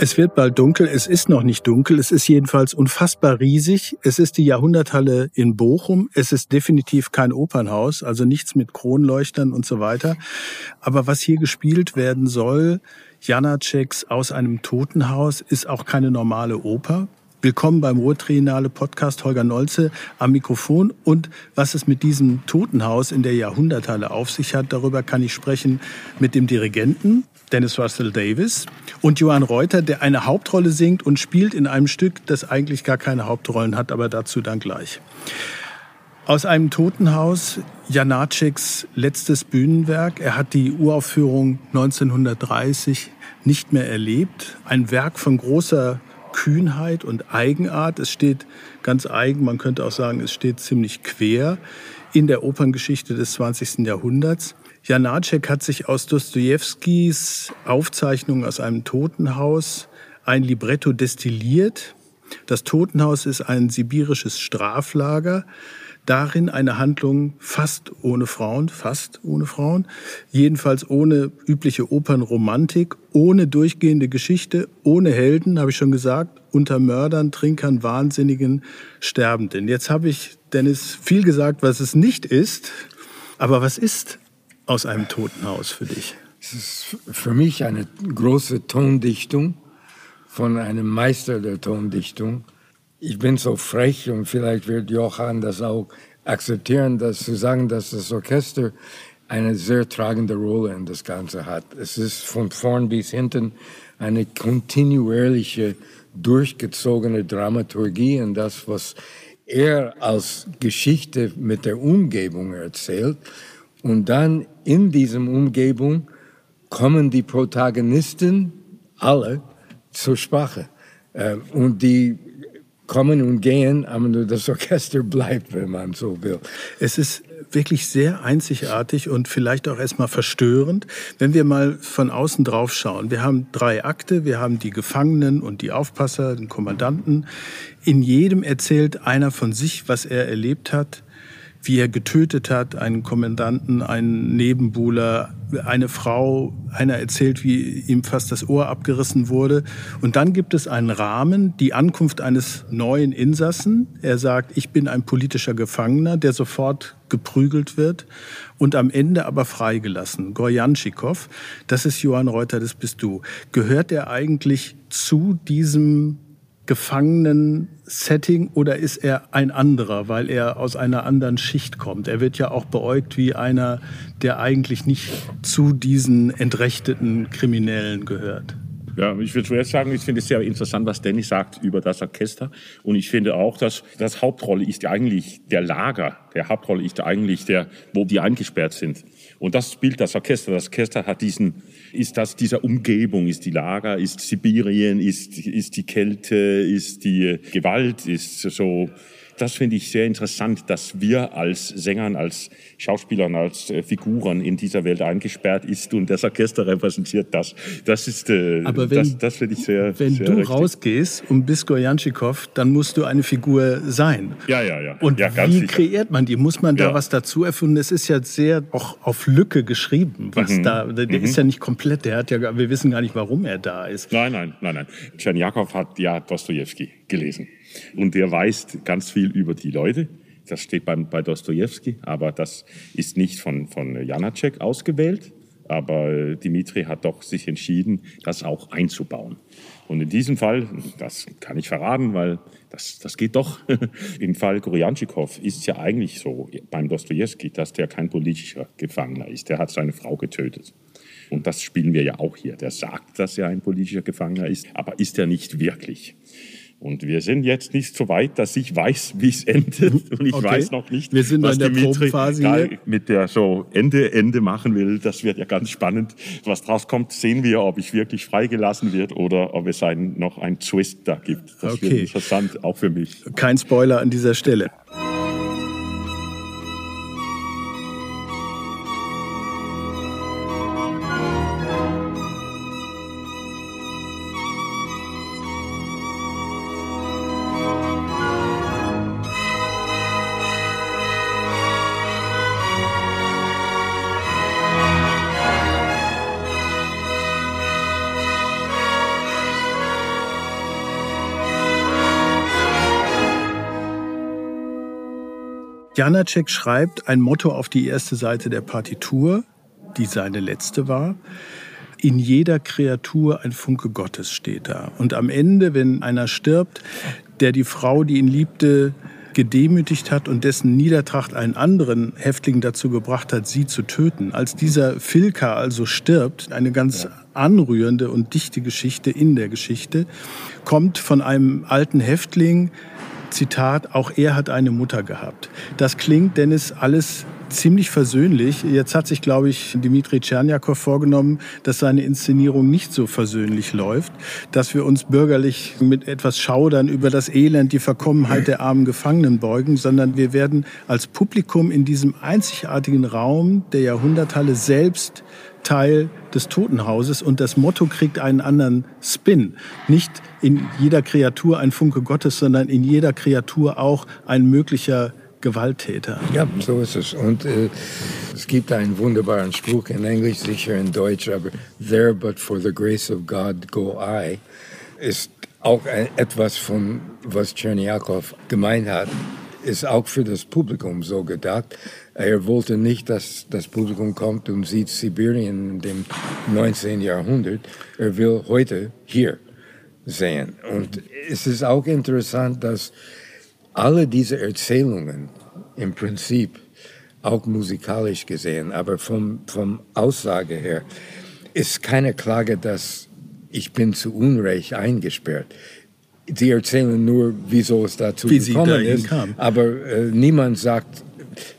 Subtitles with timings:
[0.00, 3.96] Es wird bald dunkel, es ist noch nicht dunkel, es ist jedenfalls unfassbar riesig.
[4.02, 9.52] Es ist die Jahrhunderthalle in Bochum, es ist definitiv kein Opernhaus, also nichts mit Kronleuchtern
[9.52, 10.16] und so weiter.
[10.80, 12.80] Aber was hier gespielt werden soll,
[13.20, 17.06] Janaceks aus einem Totenhaus, ist auch keine normale Oper.
[17.44, 20.94] Willkommen beim Ruhrtriennale Podcast Holger Nolze am Mikrofon.
[21.04, 25.34] Und was es mit diesem Totenhaus in der Jahrhunderthalle auf sich hat, darüber kann ich
[25.34, 25.78] sprechen
[26.18, 28.64] mit dem Dirigenten Dennis Russell Davis
[29.02, 32.96] und Johann Reuter, der eine Hauptrolle singt und spielt in einem Stück, das eigentlich gar
[32.96, 35.02] keine Hauptrollen hat, aber dazu dann gleich.
[36.24, 37.58] Aus einem Totenhaus,
[37.90, 40.18] Janaceks letztes Bühnenwerk.
[40.18, 43.10] Er hat die Uraufführung 1930
[43.44, 44.56] nicht mehr erlebt.
[44.64, 46.00] Ein Werk von großer
[46.34, 48.00] Kühnheit und Eigenart.
[48.00, 48.44] Es steht
[48.82, 51.58] ganz eigen, man könnte auch sagen, es steht ziemlich quer
[52.12, 53.86] in der Operngeschichte des 20.
[53.86, 54.56] Jahrhunderts.
[54.82, 59.88] Janacek hat sich aus Dostojewskis Aufzeichnungen aus einem Totenhaus
[60.24, 61.94] ein Libretto destilliert.
[62.46, 65.46] Das Totenhaus ist ein sibirisches Straflager
[66.06, 69.86] darin eine Handlung fast ohne Frauen, fast ohne Frauen,
[70.30, 77.32] jedenfalls ohne übliche Opernromantik, ohne durchgehende Geschichte, ohne Helden, habe ich schon gesagt, unter Mördern,
[77.32, 78.62] Trinkern, Wahnsinnigen,
[79.00, 79.68] Sterbenden.
[79.68, 82.70] Jetzt habe ich, Dennis, viel gesagt, was es nicht ist,
[83.38, 84.18] aber was ist
[84.66, 86.14] aus einem Totenhaus für dich?
[86.40, 89.54] Es ist für mich eine große Tondichtung
[90.28, 92.44] von einem Meister der Tondichtung,
[93.00, 95.88] ich bin so frech und vielleicht wird Johann das auch
[96.24, 98.72] akzeptieren, dass zu sagen, dass das Orchester
[99.28, 101.64] eine sehr tragende Rolle in das Ganze hat.
[101.74, 103.52] Es ist von vorn bis hinten
[103.98, 105.76] eine kontinuierliche,
[106.14, 108.94] durchgezogene Dramaturgie und das, was
[109.46, 113.18] er als Geschichte mit der Umgebung erzählt.
[113.82, 116.08] Und dann in diesem Umgebung
[116.70, 118.52] kommen die Protagonisten
[118.98, 119.42] alle
[119.90, 120.68] zur Sprache.
[121.14, 122.18] Ähm, und die
[122.86, 126.38] kommen und gehen, aber nur das Orchester bleibt, wenn man so will.
[126.80, 130.86] Es ist wirklich sehr einzigartig und vielleicht auch erstmal verstörend,
[131.18, 133.10] wenn wir mal von außen drauf schauen.
[133.10, 137.26] Wir haben drei Akte, wir haben die Gefangenen und die Aufpasser, den Kommandanten.
[137.84, 141.03] In jedem erzählt einer von sich, was er erlebt hat
[141.64, 146.52] wie er getötet hat, einen Kommandanten, einen Nebenbuhler, eine Frau.
[146.70, 149.64] Einer erzählt, wie ihm fast das Ohr abgerissen wurde.
[150.00, 153.86] Und dann gibt es einen Rahmen, die Ankunft eines neuen Insassen.
[154.02, 158.06] Er sagt, ich bin ein politischer Gefangener, der sofort geprügelt wird
[158.58, 160.34] und am Ende aber freigelassen.
[160.34, 161.28] Gorjanschikow,
[161.66, 163.22] das ist Johann Reuter, das bist du.
[163.52, 166.18] Gehört er eigentlich zu diesem
[166.66, 172.08] Gefangenen-Setting oder ist er ein anderer, weil er aus einer anderen Schicht kommt?
[172.08, 173.80] Er wird ja auch beäugt wie einer,
[174.22, 175.10] der eigentlich nicht
[175.42, 178.56] zu diesen entrechteten Kriminellen gehört.
[178.96, 182.00] Ja, ich würde zuerst sagen, ich finde es sehr interessant, was Danny sagt über das
[182.00, 182.50] Orchester.
[182.84, 186.16] Und ich finde auch, dass das Hauptrolle ist eigentlich der Lager.
[186.34, 189.04] Der Hauptrolle ist eigentlich der, wo die eingesperrt sind.
[189.38, 190.52] Und das spielt das Orchester.
[190.52, 191.62] Das Orchester hat diesen,
[191.92, 197.38] ist das dieser Umgebung, ist die Lager, ist Sibirien, ist, ist die Kälte, ist die
[197.52, 198.88] Gewalt, ist so
[199.38, 204.56] das finde ich sehr interessant, dass wir als Sängern, als Schauspielern, als äh, Figuren in
[204.56, 207.54] dieser Welt eingesperrt ist und das Orchester repräsentiert das.
[207.84, 210.50] Das ist, äh, Aber wenn, das, das finde ich sehr Wenn sehr du richtig.
[210.50, 214.34] rausgehst und bist Gorjanschikow, dann musst du eine Figur sein.
[214.46, 214.96] Ja, ja, ja.
[215.00, 215.66] Und ja, wie sicher.
[215.66, 216.36] kreiert man die?
[216.36, 216.94] Muss man da ja.
[216.94, 217.76] was dazu erfinden?
[217.76, 220.62] Es ist ja sehr auch auf Lücke geschrieben, was mhm.
[220.62, 221.24] da, der mhm.
[221.24, 224.12] ist ja nicht komplett, der hat ja, wir wissen gar nicht, warum er da ist.
[224.12, 224.86] Nein, nein, nein, nein.
[225.16, 227.48] Tschernjakow hat ja Dostoevsky gelesen.
[227.96, 230.08] Und der weiß ganz viel über die Leute.
[230.46, 232.64] Das steht beim, bei Dostoevsky, aber das
[232.94, 235.32] ist nicht von, von Janacek ausgewählt.
[235.66, 239.36] Aber Dimitri hat doch sich entschieden, das auch einzubauen.
[239.88, 240.68] Und in diesem Fall,
[240.98, 242.38] das kann ich verraten, weil
[242.70, 243.60] das, das geht doch.
[244.20, 249.48] Im Fall Gorjanschikow ist ja eigentlich so beim Dostoevsky, dass der kein politischer Gefangener ist.
[249.48, 250.74] Der hat seine Frau getötet.
[251.30, 252.56] Und das spielen wir ja auch hier.
[252.56, 256.16] Der sagt, dass er ein politischer Gefangener ist, aber ist er nicht wirklich.
[256.84, 260.12] Und wir sind jetzt nicht so weit, dass ich weiß, wie es endet.
[260.12, 260.44] Und ich okay.
[260.44, 264.74] weiß noch nicht, wir sind was in der Dimitri mit der so Ende, Ende machen
[264.74, 264.98] will.
[264.98, 266.14] Das wird ja ganz spannend.
[266.44, 270.36] Was draus kommt, sehen wir, ob ich wirklich freigelassen wird oder ob es ein, noch
[270.36, 271.54] ein Twist da gibt.
[271.62, 271.90] Das okay.
[271.90, 273.24] wird interessant, auch für mich.
[273.34, 274.70] Kein Spoiler an dieser Stelle.
[305.96, 309.44] Janacek schreibt ein Motto auf die erste Seite der Partitur,
[309.96, 311.14] die seine letzte war.
[311.98, 314.90] In jeder Kreatur ein Funke Gottes steht da.
[314.98, 316.82] Und am Ende, wenn einer stirbt,
[317.38, 318.92] der die Frau, die ihn liebte,
[319.34, 324.32] gedemütigt hat und dessen Niedertracht einen anderen Häftling dazu gebracht hat, sie zu töten.
[324.32, 330.06] Als dieser Filka also stirbt, eine ganz anrührende und dichte Geschichte in der Geschichte,
[330.64, 332.70] kommt von einem alten Häftling,
[333.34, 335.50] Zitat, auch er hat eine Mutter gehabt.
[335.76, 338.64] Das klingt, Dennis, alles ziemlich versöhnlich.
[338.64, 344.12] Jetzt hat sich, glaube ich, Dimitri Tscherniakow vorgenommen, dass seine Inszenierung nicht so versöhnlich läuft,
[344.50, 349.38] dass wir uns bürgerlich mit etwas Schaudern über das Elend, die Verkommenheit der armen Gefangenen
[349.38, 355.22] beugen, sondern wir werden als Publikum in diesem einzigartigen Raum der Jahrhunderthalle selbst
[355.64, 359.56] Teil des Totenhauses und das Motto kriegt einen anderen Spin.
[359.88, 366.20] Nicht in jeder Kreatur ein Funke Gottes, sondern in jeder Kreatur auch ein möglicher Gewalttäter.
[366.32, 367.12] Ja, so ist es.
[367.12, 367.68] Und äh,
[368.32, 372.72] es gibt einen wunderbaren Spruch in Englisch, sicher in Deutsch, aber There but for the
[372.72, 374.38] grace of God go I,
[374.98, 375.30] ist
[375.60, 379.08] auch ein, etwas von, was Tscherniakow gemeint hat,
[379.64, 381.76] ist auch für das Publikum so gedacht.
[382.14, 386.04] Er wollte nicht, dass das Publikum kommt und sieht Sibirien in dem
[386.52, 387.00] 19.
[387.00, 387.60] Jahrhundert.
[387.98, 389.38] Er will heute hier
[390.06, 390.56] sehen.
[390.70, 392.92] Und es ist auch interessant, dass
[393.72, 395.28] alle diese Erzählungen
[395.76, 396.60] im Prinzip
[397.22, 400.82] auch musikalisch gesehen, aber vom, vom Aussage her,
[401.54, 403.08] ist keine Klage, dass
[403.50, 405.46] ich bin zu Unrecht eingesperrt.
[406.32, 409.34] Sie erzählen nur, wieso es dazu Wie gekommen ist, kam.
[409.36, 411.04] aber äh, niemand sagt,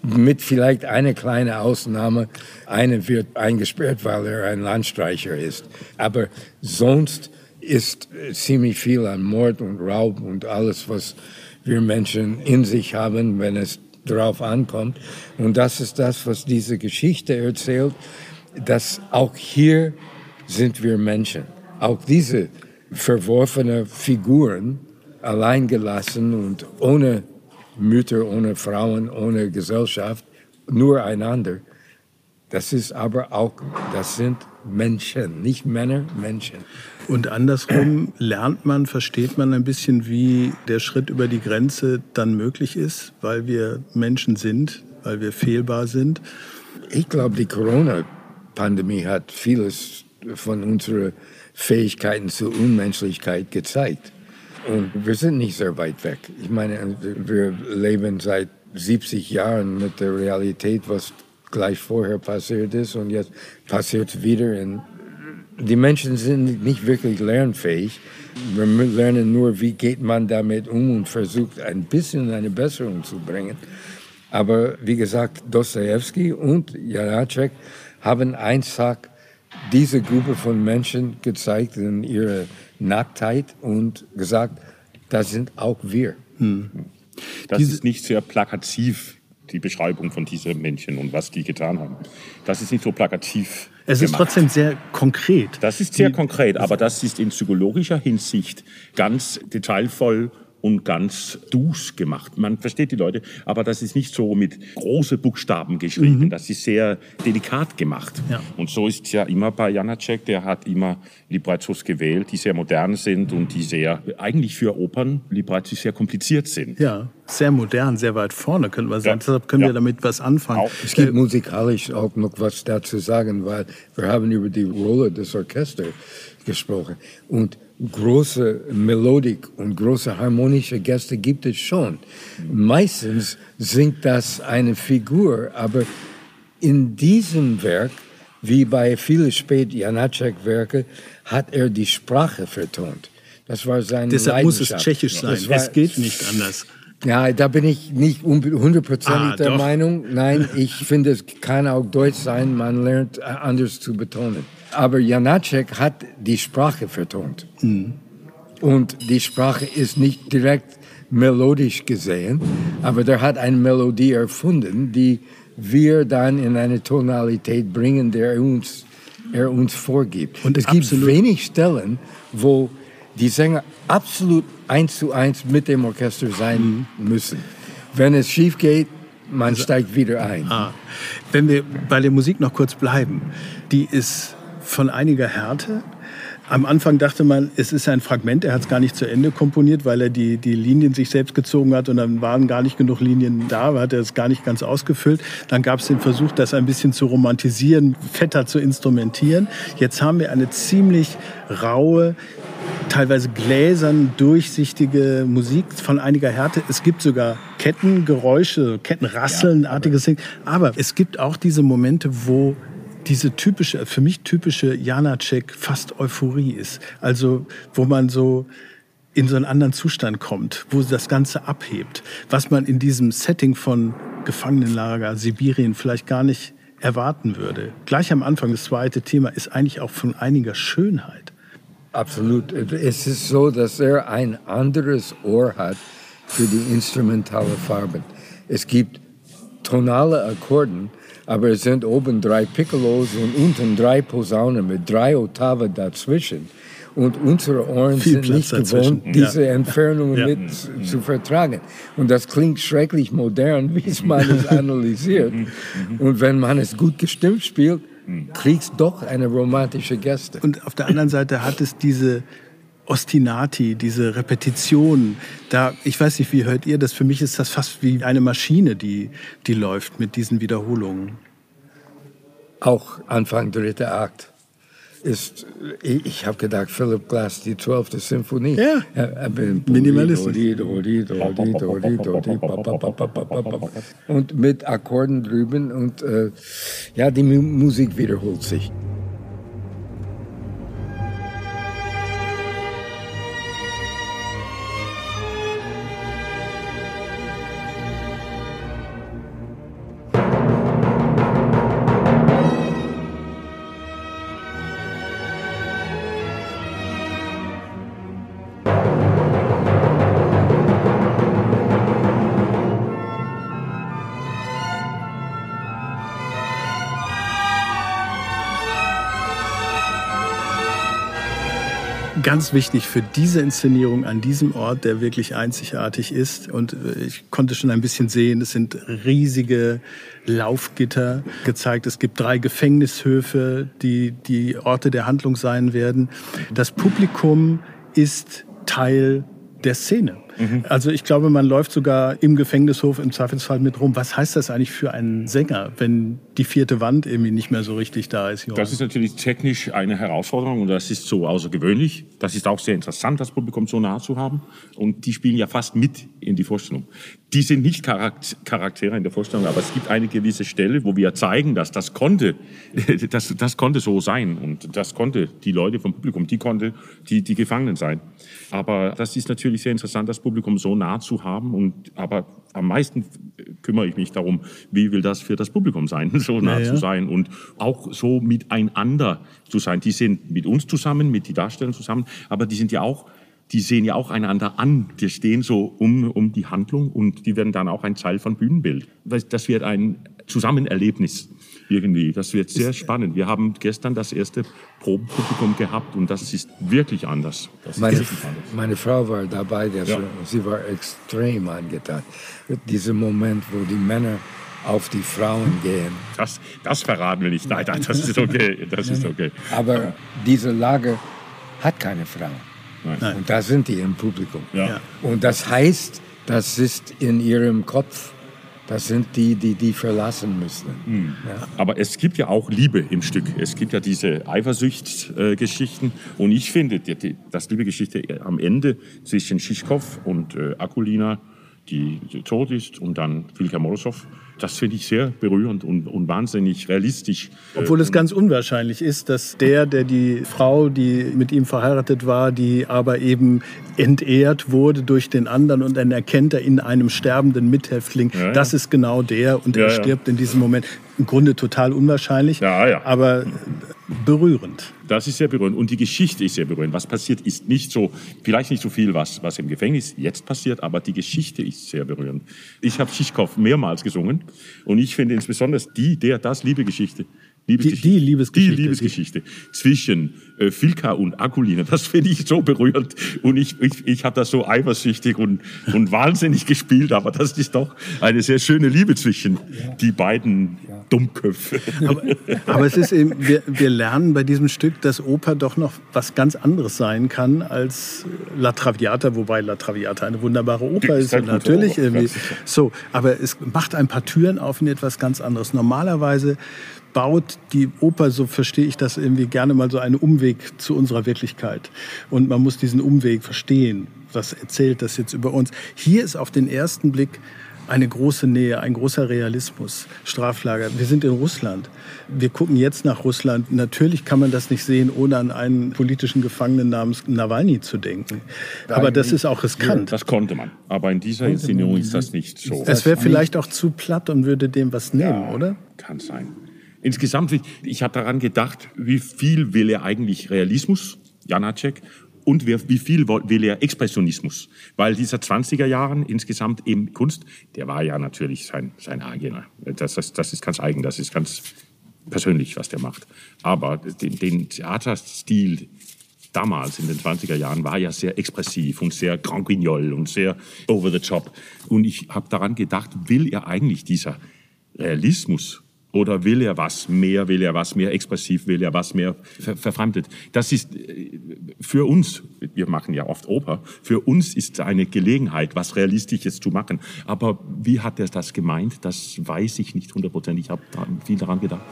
[0.02, 2.30] mit vielleicht eine kleine Ausnahme,
[2.66, 5.66] eine wird eingesperrt, weil er ein Landstreicher ist.
[5.98, 6.28] Aber
[6.62, 7.30] sonst
[7.60, 11.16] ist äh, ziemlich viel an Mord und Raub und alles, was
[11.64, 14.98] wir Menschen in sich haben, wenn es darauf ankommt.
[15.38, 17.94] Und das ist das, was diese Geschichte erzählt,
[18.64, 19.94] dass auch hier
[20.48, 21.44] sind wir Menschen.
[21.80, 22.50] Auch diese
[22.96, 24.80] verworfene Figuren,
[25.22, 27.24] alleingelassen und ohne
[27.78, 30.26] Mütter, ohne Frauen, ohne Gesellschaft,
[30.70, 31.60] nur einander.
[32.50, 33.54] Das ist aber auch,
[33.92, 36.60] das sind Menschen, nicht Männer, Menschen.
[37.08, 42.36] Und andersrum lernt man, versteht man ein bisschen, wie der Schritt über die Grenze dann
[42.36, 46.22] möglich ist, weil wir Menschen sind, weil wir fehlbar sind.
[46.90, 50.06] Ich glaube, die Corona-Pandemie hat vieles
[50.36, 51.14] von unseren
[51.56, 54.12] Fähigkeiten zur Unmenschlichkeit gezeigt.
[54.68, 56.20] Und wir sind nicht sehr weit weg.
[56.42, 61.14] Ich meine, wir leben seit 70 Jahren mit der Realität, was
[61.50, 63.32] gleich vorher passiert ist und jetzt
[63.68, 64.60] passiert wieder.
[64.62, 64.82] Und
[65.58, 68.02] die Menschen sind nicht wirklich lernfähig.
[68.54, 73.20] Wir lernen nur, wie geht man damit um und versucht ein bisschen eine Besserung zu
[73.20, 73.56] bringen.
[74.30, 77.52] Aber wie gesagt, Dostoevsky und Janacek
[78.02, 78.98] haben einfach
[79.72, 82.46] diese Gruppe von Menschen gezeigt in ihrer
[82.80, 84.60] Nacktheit und gesagt,
[85.10, 86.16] das sind auch wir.
[86.38, 86.72] Hm.
[87.48, 89.18] Das Diese ist nicht sehr plakativ,
[89.52, 91.96] die Beschreibung von diesen Menschen und was die getan haben.
[92.46, 93.70] Das ist nicht so plakativ.
[93.86, 94.24] Es ist gemacht.
[94.24, 95.50] trotzdem sehr konkret.
[95.62, 98.64] Das ist sehr die, konkret, aber das ist in psychologischer Hinsicht
[98.96, 100.32] ganz detailvoll
[100.66, 102.40] und ganz dus gemacht.
[102.40, 106.22] Man versteht die Leute, aber das ist nicht so mit großen Buchstaben geschrieben.
[106.22, 106.30] Mhm.
[106.32, 108.20] Das ist sehr delikat gemacht.
[108.32, 108.42] Ja.
[108.58, 110.26] Und so ist es ja immer bei Janacek.
[110.26, 110.98] Der hat immer
[111.30, 116.48] Librezzos gewählt, die sehr modern sind und die sehr, eigentlich für Opern, Libretti sehr kompliziert
[116.48, 116.80] sind.
[116.80, 119.20] Ja, sehr modern, sehr weit vorne, könnte man sagen.
[119.20, 119.26] Ja.
[119.28, 119.70] Deshalb können ja.
[119.70, 120.62] wir damit was anfangen.
[120.62, 120.72] Auch.
[120.84, 125.12] Es gibt äh, musikalisch auch noch was dazu sagen, weil wir haben über die Rolle
[125.12, 125.94] des Orchesters
[126.44, 126.96] gesprochen.
[127.28, 127.60] Und
[127.92, 132.00] große Melodik und große harmonische Gäste gibt es schon.
[132.52, 135.84] Meistens singt das eine Figur, aber
[136.62, 137.92] in diesem Werk,
[138.42, 140.86] wie bei vielen spät Janacek-Werke,
[141.26, 143.10] hat er die Sprache vertont.
[143.48, 145.38] Das war seine Deshalb muss es tschechisch sein.
[145.50, 146.66] War, es geht nicht anders.
[147.04, 149.58] Ja, da bin ich nicht hundertprozentig ah, der doch.
[149.58, 150.06] Meinung.
[150.14, 152.56] Nein, ich finde, es kann auch Deutsch sein.
[152.56, 154.46] Man lernt anders zu betonen.
[154.76, 157.48] Aber Janacek hat die Sprache vertont.
[157.62, 157.94] Mhm.
[158.62, 160.80] Und die Sprache ist nicht direkt
[161.10, 162.42] melodisch gesehen,
[162.82, 165.20] aber der hat eine Melodie erfunden, die
[165.58, 168.86] wir dann in eine Tonalität bringen, der uns,
[169.32, 170.44] er uns vorgibt.
[170.44, 172.00] Und es gibt wenig Stellen,
[172.32, 172.70] wo
[173.16, 177.10] die Sänger absolut eins zu eins mit dem Orchester sein mhm.
[177.10, 177.40] müssen.
[177.94, 178.88] Wenn es schief geht,
[179.32, 180.46] man also, steigt wieder ein.
[180.50, 180.74] Ah.
[181.32, 183.22] Wenn wir bei der Musik noch kurz bleiben,
[183.72, 185.82] die ist von einiger Härte.
[186.48, 189.32] Am Anfang dachte man, es ist ein Fragment, er hat es gar nicht zu Ende
[189.32, 192.78] komponiert, weil er die, die Linien sich selbst gezogen hat und dann waren gar nicht
[192.78, 195.22] genug Linien da, hat er es gar nicht ganz ausgefüllt.
[195.48, 199.48] Dann gab es den Versuch, das ein bisschen zu romantisieren, fetter zu instrumentieren.
[199.78, 201.18] Jetzt haben wir eine ziemlich
[201.64, 202.16] raue,
[202.90, 206.62] teilweise gläsern, durchsichtige Musik von einiger Härte.
[206.70, 210.18] Es gibt sogar Kettengeräusche, Kettenrasselnartiges Ding.
[210.46, 212.56] Aber es gibt auch diese Momente, wo
[213.08, 216.82] diese typische, für mich typische Janacek fast Euphorie ist.
[217.02, 218.46] Also, wo man so
[219.14, 223.56] in so einen anderen Zustand kommt, wo das Ganze abhebt, was man in diesem Setting
[223.56, 223.94] von
[224.26, 227.72] Gefangenenlager, Sibirien vielleicht gar nicht erwarten würde.
[227.86, 231.32] Gleich am Anfang, das zweite Thema, ist eigentlich auch von einiger Schönheit.
[231.94, 232.52] Absolut.
[232.52, 235.78] Es ist so, dass er ein anderes Ohr hat
[236.28, 238.04] für die instrumentale Farben.
[238.50, 239.00] Es gibt
[239.64, 240.90] tonale Akkorden,
[241.26, 246.50] aber es sind oben drei Piccolos und unten drei Posaunen mit drei Oktaven dazwischen.
[246.96, 249.00] Und unsere Ohren Viel sind Platz nicht dazwischen.
[249.02, 249.52] gewohnt, diese Ja.
[249.54, 250.28] Entfernungen Ja.
[250.28, 251.60] mit zu- zu vertragen.
[251.98, 255.34] Und das klingt schrecklich modern, wie es man es analysiert.
[256.00, 257.82] Und wenn man es gut gestimmt spielt,
[258.34, 260.40] kriegst doch eine romantische Geste.
[260.42, 262.22] Und auf der anderen Seite hat es diese
[262.86, 265.18] Ostinati, diese Repetition.
[265.50, 266.94] Da, ich weiß nicht, wie hört ihr das?
[266.94, 269.10] Für mich ist das fast wie eine Maschine, die,
[269.48, 271.18] die läuft mit diesen Wiederholungen.
[272.60, 274.32] Auch Anfang dritter Akt
[275.06, 275.46] ist,
[275.84, 278.02] ich, habe gedacht, Philip Glass, die 12.
[278.02, 278.56] Symphonie.
[278.56, 278.82] Ja.
[278.96, 280.36] Äh, äh, Minimalistisch.
[284.08, 286.32] Und mit Akkorden drüben und äh,
[286.96, 288.72] ja, die Mu Musik wiederholt sich.
[322.26, 326.50] Ganz wichtig für diese Inszenierung an diesem Ort, der wirklich einzigartig ist.
[326.50, 329.80] Und äh, ich konnte schon ein bisschen sehen, es sind riesige
[330.26, 331.86] Laufgitter gezeigt.
[331.86, 336.10] Es gibt drei Gefängnishöfe, die die Orte der Handlung sein werden.
[336.52, 337.60] Das Publikum
[337.94, 339.24] ist Teil
[339.64, 340.18] der Szene.
[340.70, 343.96] Also ich glaube, man läuft sogar im Gefängnishof im Zweifelsfall mit rum.
[343.96, 347.76] Was heißt das eigentlich für einen Sänger, wenn die vierte Wand irgendwie nicht mehr so
[347.76, 348.46] richtig da ist?
[348.46, 348.58] Johann?
[348.58, 352.06] Das ist natürlich technisch eine Herausforderung und das ist so außergewöhnlich.
[352.20, 354.42] Das ist auch sehr interessant, das Publikum so nah zu haben.
[354.76, 356.88] Und die spielen ja fast mit in die Vorstellung.
[357.34, 360.96] Die sind nicht Charak- Charaktere in der Vorstellung, aber es gibt eine gewisse Stelle, wo
[360.96, 362.36] wir zeigen, dass das konnte,
[363.10, 366.74] das, das konnte so sein und das konnte die Leute vom Publikum, die konnte
[367.10, 368.00] die, die Gefangenen sein.
[368.52, 371.54] Aber das ist natürlich sehr interessant, das Publikum so nah zu haben.
[371.54, 373.06] Und aber am meisten
[373.62, 374.42] kümmere ich mich darum,
[374.72, 378.20] wie will das für das Publikum sein, so nah Ja, zu sein und auch so
[378.22, 379.82] miteinander zu sein.
[379.82, 383.06] Die sind mit uns zusammen, mit den Darstellern zusammen, aber die sind ja auch,
[383.52, 384.90] die sehen ja auch einander an.
[385.00, 388.36] Die stehen so um, um die Handlung und die werden dann auch ein Teil von
[388.36, 388.88] Bühnenbild.
[389.04, 391.30] Das das wird ein Zusammenerlebnis
[391.70, 392.12] irgendwie.
[392.12, 393.16] Das wird sehr spannend.
[393.16, 394.44] Wir haben gestern das erste
[394.80, 397.50] Probenpublikum gehabt und das ist wirklich anders.
[397.70, 398.44] Ist Meine, wirklich anders.
[398.56, 400.00] meine Frau war dabei, der Ja.
[400.26, 402.04] sie war extrem angetan.
[402.70, 404.18] Dieser Moment, wo die Männer
[404.66, 405.92] auf die Frauen gehen.
[406.18, 407.48] Das, das verraten wir nicht.
[407.50, 408.68] Nein, nein, das ist okay.
[408.70, 409.32] Das ist okay.
[409.52, 409.94] Aber
[410.26, 410.98] diese Lage
[411.62, 412.32] hat keine Frauen.
[412.84, 413.16] Nein.
[413.18, 414.42] Und da sind die im Publikum.
[414.54, 414.80] Ja.
[415.02, 418.12] Und das heißt, das ist in ihrem Kopf.
[418.68, 420.68] Das sind die, die die verlassen müssen.
[421.28, 421.48] Ja.
[421.58, 423.26] Aber es gibt ja auch Liebe im Stück.
[423.38, 425.92] Es gibt ja diese Eifersucht-Geschichten.
[426.18, 431.20] und ich finde, die, die, das Liebe-Geschichte am Ende zwischen Schischkow und äh, Akulina,
[431.70, 434.08] die, die tot ist, und dann Filka Morosow,
[434.40, 437.30] das finde ich sehr berührend und, und wahnsinnig realistisch.
[437.56, 442.32] Obwohl es ganz unwahrscheinlich ist, dass der, der die Frau, die mit ihm verheiratet war,
[442.32, 443.42] die aber eben
[443.78, 448.32] entehrt wurde durch den anderen und dann erkennt er in einem sterbenden Mithäftling, Ja, ja.
[448.32, 449.82] das ist genau der und er Ja, ja.
[449.84, 450.66] stirbt in diesem Moment.
[450.98, 452.82] Im Grunde total unwahrscheinlich, Ja, ja.
[452.86, 453.26] aber
[454.06, 454.74] berührend.
[454.88, 455.58] Das ist sehr berührend.
[455.58, 456.74] Und die Geschichte ist sehr berührend.
[456.74, 457.92] Was passiert, ist nicht so,
[458.24, 461.86] vielleicht nicht so viel, was, was im Gefängnis jetzt passiert, aber die Geschichte ist sehr
[461.86, 462.24] berührend.
[462.62, 464.24] Ich habe Schischkow mehrmals gesungen
[464.66, 467.06] und ich finde insbesondere die, der, das Liebegeschichte,
[467.48, 467.88] Liebesgeschichte.
[467.88, 468.56] Die, die Liebesgeschichte.
[468.56, 471.64] Die Liebesgeschichte zwischen äh, Filka und Akulina.
[471.64, 472.96] Das finde ich so berührend.
[473.22, 476.92] Und ich, ich, ich habe das so eifersüchtig und, und wahnsinnig gespielt.
[476.92, 479.38] Aber das ist doch eine sehr schöne Liebe zwischen
[479.80, 480.58] die beiden.
[480.90, 481.60] Dummköpfe.
[481.88, 482.02] Aber,
[482.46, 486.16] aber, es ist eben, wir, wir lernen bei diesem Stück, dass Oper doch noch was
[486.16, 488.06] ganz anderes sein kann als
[488.38, 491.14] La Traviata, wobei La Traviata eine wunderbare Oper ist.
[491.14, 492.10] ist und natürlich Oper, irgendwie.
[492.46, 495.54] So, aber es macht ein paar Türen auf in etwas ganz anderes.
[495.54, 496.38] Normalerweise
[496.96, 501.06] baut die Oper, so verstehe ich das irgendwie gerne mal so einen Umweg zu unserer
[501.06, 501.70] Wirklichkeit.
[502.10, 503.88] Und man muss diesen Umweg verstehen.
[504.14, 505.52] Was erzählt das jetzt über uns?
[505.76, 507.20] Hier ist auf den ersten Blick
[507.68, 509.88] eine große Nähe, ein großer Realismus.
[510.04, 510.70] Straflager.
[510.78, 511.70] Wir sind in Russland.
[512.08, 513.52] Wir gucken jetzt nach Russland.
[513.52, 518.22] Natürlich kann man das nicht sehen, ohne an einen politischen Gefangenen namens Nawalny zu denken.
[518.70, 519.92] Aber das ist auch riskant.
[519.92, 520.52] Das konnte man.
[520.68, 522.64] Aber in dieser Inszenierung ist das nicht so.
[522.66, 525.56] Es wäre vielleicht auch zu platt und würde dem was nehmen, ja, oder?
[525.78, 526.28] Kann sein.
[526.82, 531.82] Insgesamt, ich habe daran gedacht, wie viel will er eigentlich Realismus, Janacek,
[532.26, 534.50] und wie viel will er Expressionismus?
[534.76, 537.24] Weil dieser 20er Jahren insgesamt im Kunst,
[537.56, 539.46] der war ja natürlich sein, sein eigener.
[539.60, 541.44] Das, das, das ist ganz eigen, das ist ganz
[542.10, 543.08] persönlich, was der macht.
[543.44, 545.70] Aber den, den Theaterstil
[546.34, 550.36] damals in den 20er Jahren war ja sehr expressiv und sehr grand guignol und sehr
[550.68, 551.32] over the top.
[551.70, 554.18] Und ich habe daran gedacht, will er eigentlich dieser
[554.78, 555.64] Realismus
[555.96, 559.56] oder will er was mehr, will er was mehr expressiv, will er was mehr ver
[559.56, 560.10] verfremdet?
[560.34, 561.20] Das ist äh,
[561.62, 562.22] für uns,
[562.54, 566.82] wir machen ja oft Oper, für uns ist eine Gelegenheit, was Realistisches zu machen.
[567.06, 568.84] Aber wie hat er das gemeint?
[568.84, 570.46] Das weiß ich nicht hundertprozentig.
[570.46, 570.62] Ich habe
[571.06, 571.64] viel daran gedacht.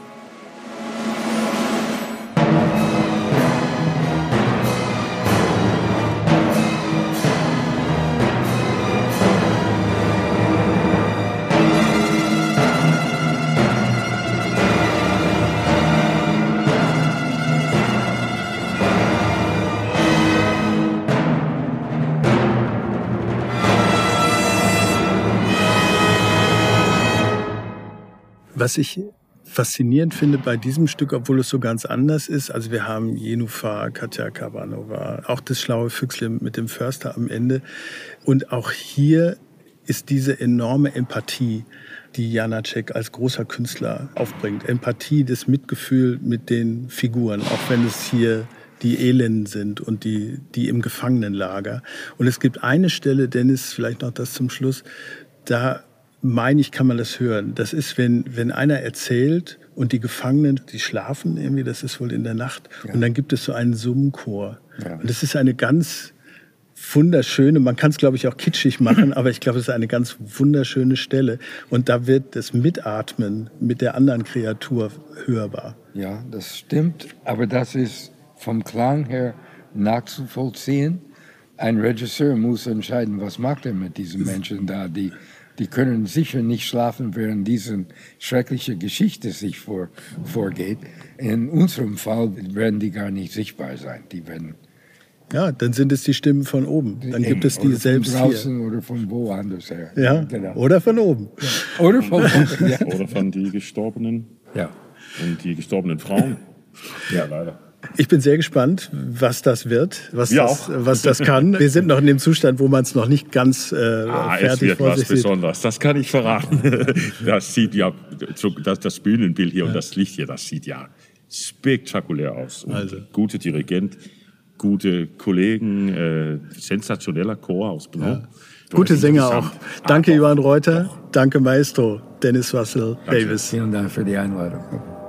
[28.64, 28.98] Was ich
[29.44, 32.50] faszinierend finde bei diesem Stück, obwohl es so ganz anders ist.
[32.50, 37.60] Also wir haben Jenufa, Katja Kabanova, auch das schlaue Füchsle mit dem Förster am Ende.
[38.24, 39.36] Und auch hier
[39.84, 41.66] ist diese enorme Empathie,
[42.16, 44.66] die Janacek als großer Künstler aufbringt.
[44.66, 48.48] Empathie, das Mitgefühl mit den Figuren, auch wenn es hier
[48.80, 51.82] die Elenden sind und die, die im Gefangenenlager.
[52.16, 54.84] Und es gibt eine Stelle, Dennis, vielleicht noch das zum Schluss,
[55.44, 55.84] da
[56.24, 57.54] meine ich, kann man das hören.
[57.54, 62.12] Das ist, wenn, wenn einer erzählt und die Gefangenen, die schlafen irgendwie, das ist wohl
[62.12, 62.70] in der Nacht.
[62.86, 62.94] Ja.
[62.94, 64.58] Und dann gibt es so einen Summenchor.
[64.82, 64.94] Ja.
[64.94, 66.14] Und das ist eine ganz
[66.92, 69.86] wunderschöne, man kann es glaube ich auch kitschig machen, aber ich glaube, es ist eine
[69.86, 71.38] ganz wunderschöne Stelle.
[71.68, 74.90] Und da wird das Mitatmen mit der anderen Kreatur
[75.26, 75.76] hörbar.
[75.92, 79.34] Ja, das stimmt, aber das ist vom Klang her
[79.74, 81.00] nachzuvollziehen.
[81.56, 85.12] Ein Regisseur muss entscheiden, was macht er mit diesen Menschen da, die
[85.58, 87.84] die können sicher nicht schlafen, während diese
[88.18, 89.88] schreckliche Geschichte sich vor,
[90.24, 90.78] vorgeht.
[91.18, 94.04] In unserem Fall werden die gar nicht sichtbar sein.
[94.10, 94.56] Die werden
[95.32, 97.00] ja, dann sind es die Stimmen von oben.
[97.10, 98.66] Dann gibt es die oder selbst von draußen hier.
[98.66, 99.90] oder von woanders her.
[99.96, 100.54] Ja, genau.
[100.54, 101.28] oder von oben.
[101.40, 101.84] Ja.
[101.84, 102.48] Oder von oben.
[102.68, 102.86] Ja.
[102.86, 104.26] Oder von die Gestorbenen.
[104.54, 104.70] Ja.
[105.22, 106.36] Und die gestorbenen Frauen.
[107.12, 107.58] Ja, leider.
[107.96, 111.58] Ich bin sehr gespannt, was das wird, was, ja, das, was das kann.
[111.58, 114.52] Wir sind noch in dem Zustand, wo man es noch nicht ganz äh, ah, fertig
[114.52, 115.60] es wird vor was Besonderes.
[115.60, 116.62] Das kann ich verraten.
[117.24, 117.92] Das sieht ja,
[118.62, 119.66] das, das Bühnenbild hier ja.
[119.66, 120.88] und das Licht hier, das sieht ja
[121.30, 122.66] spektakulär aus.
[122.68, 122.96] also.
[123.12, 123.96] Gute Dirigent,
[124.58, 128.22] gute Kollegen, äh, sensationeller Chor aus Blanc.
[128.22, 128.28] Ja.
[128.74, 129.50] Gute Sänger auch.
[129.86, 130.90] Danke, ah, Johann Reuter.
[131.12, 133.50] Danke, Maestro Dennis Russell Davis.
[133.50, 135.03] Vielen Dank für die Einladung.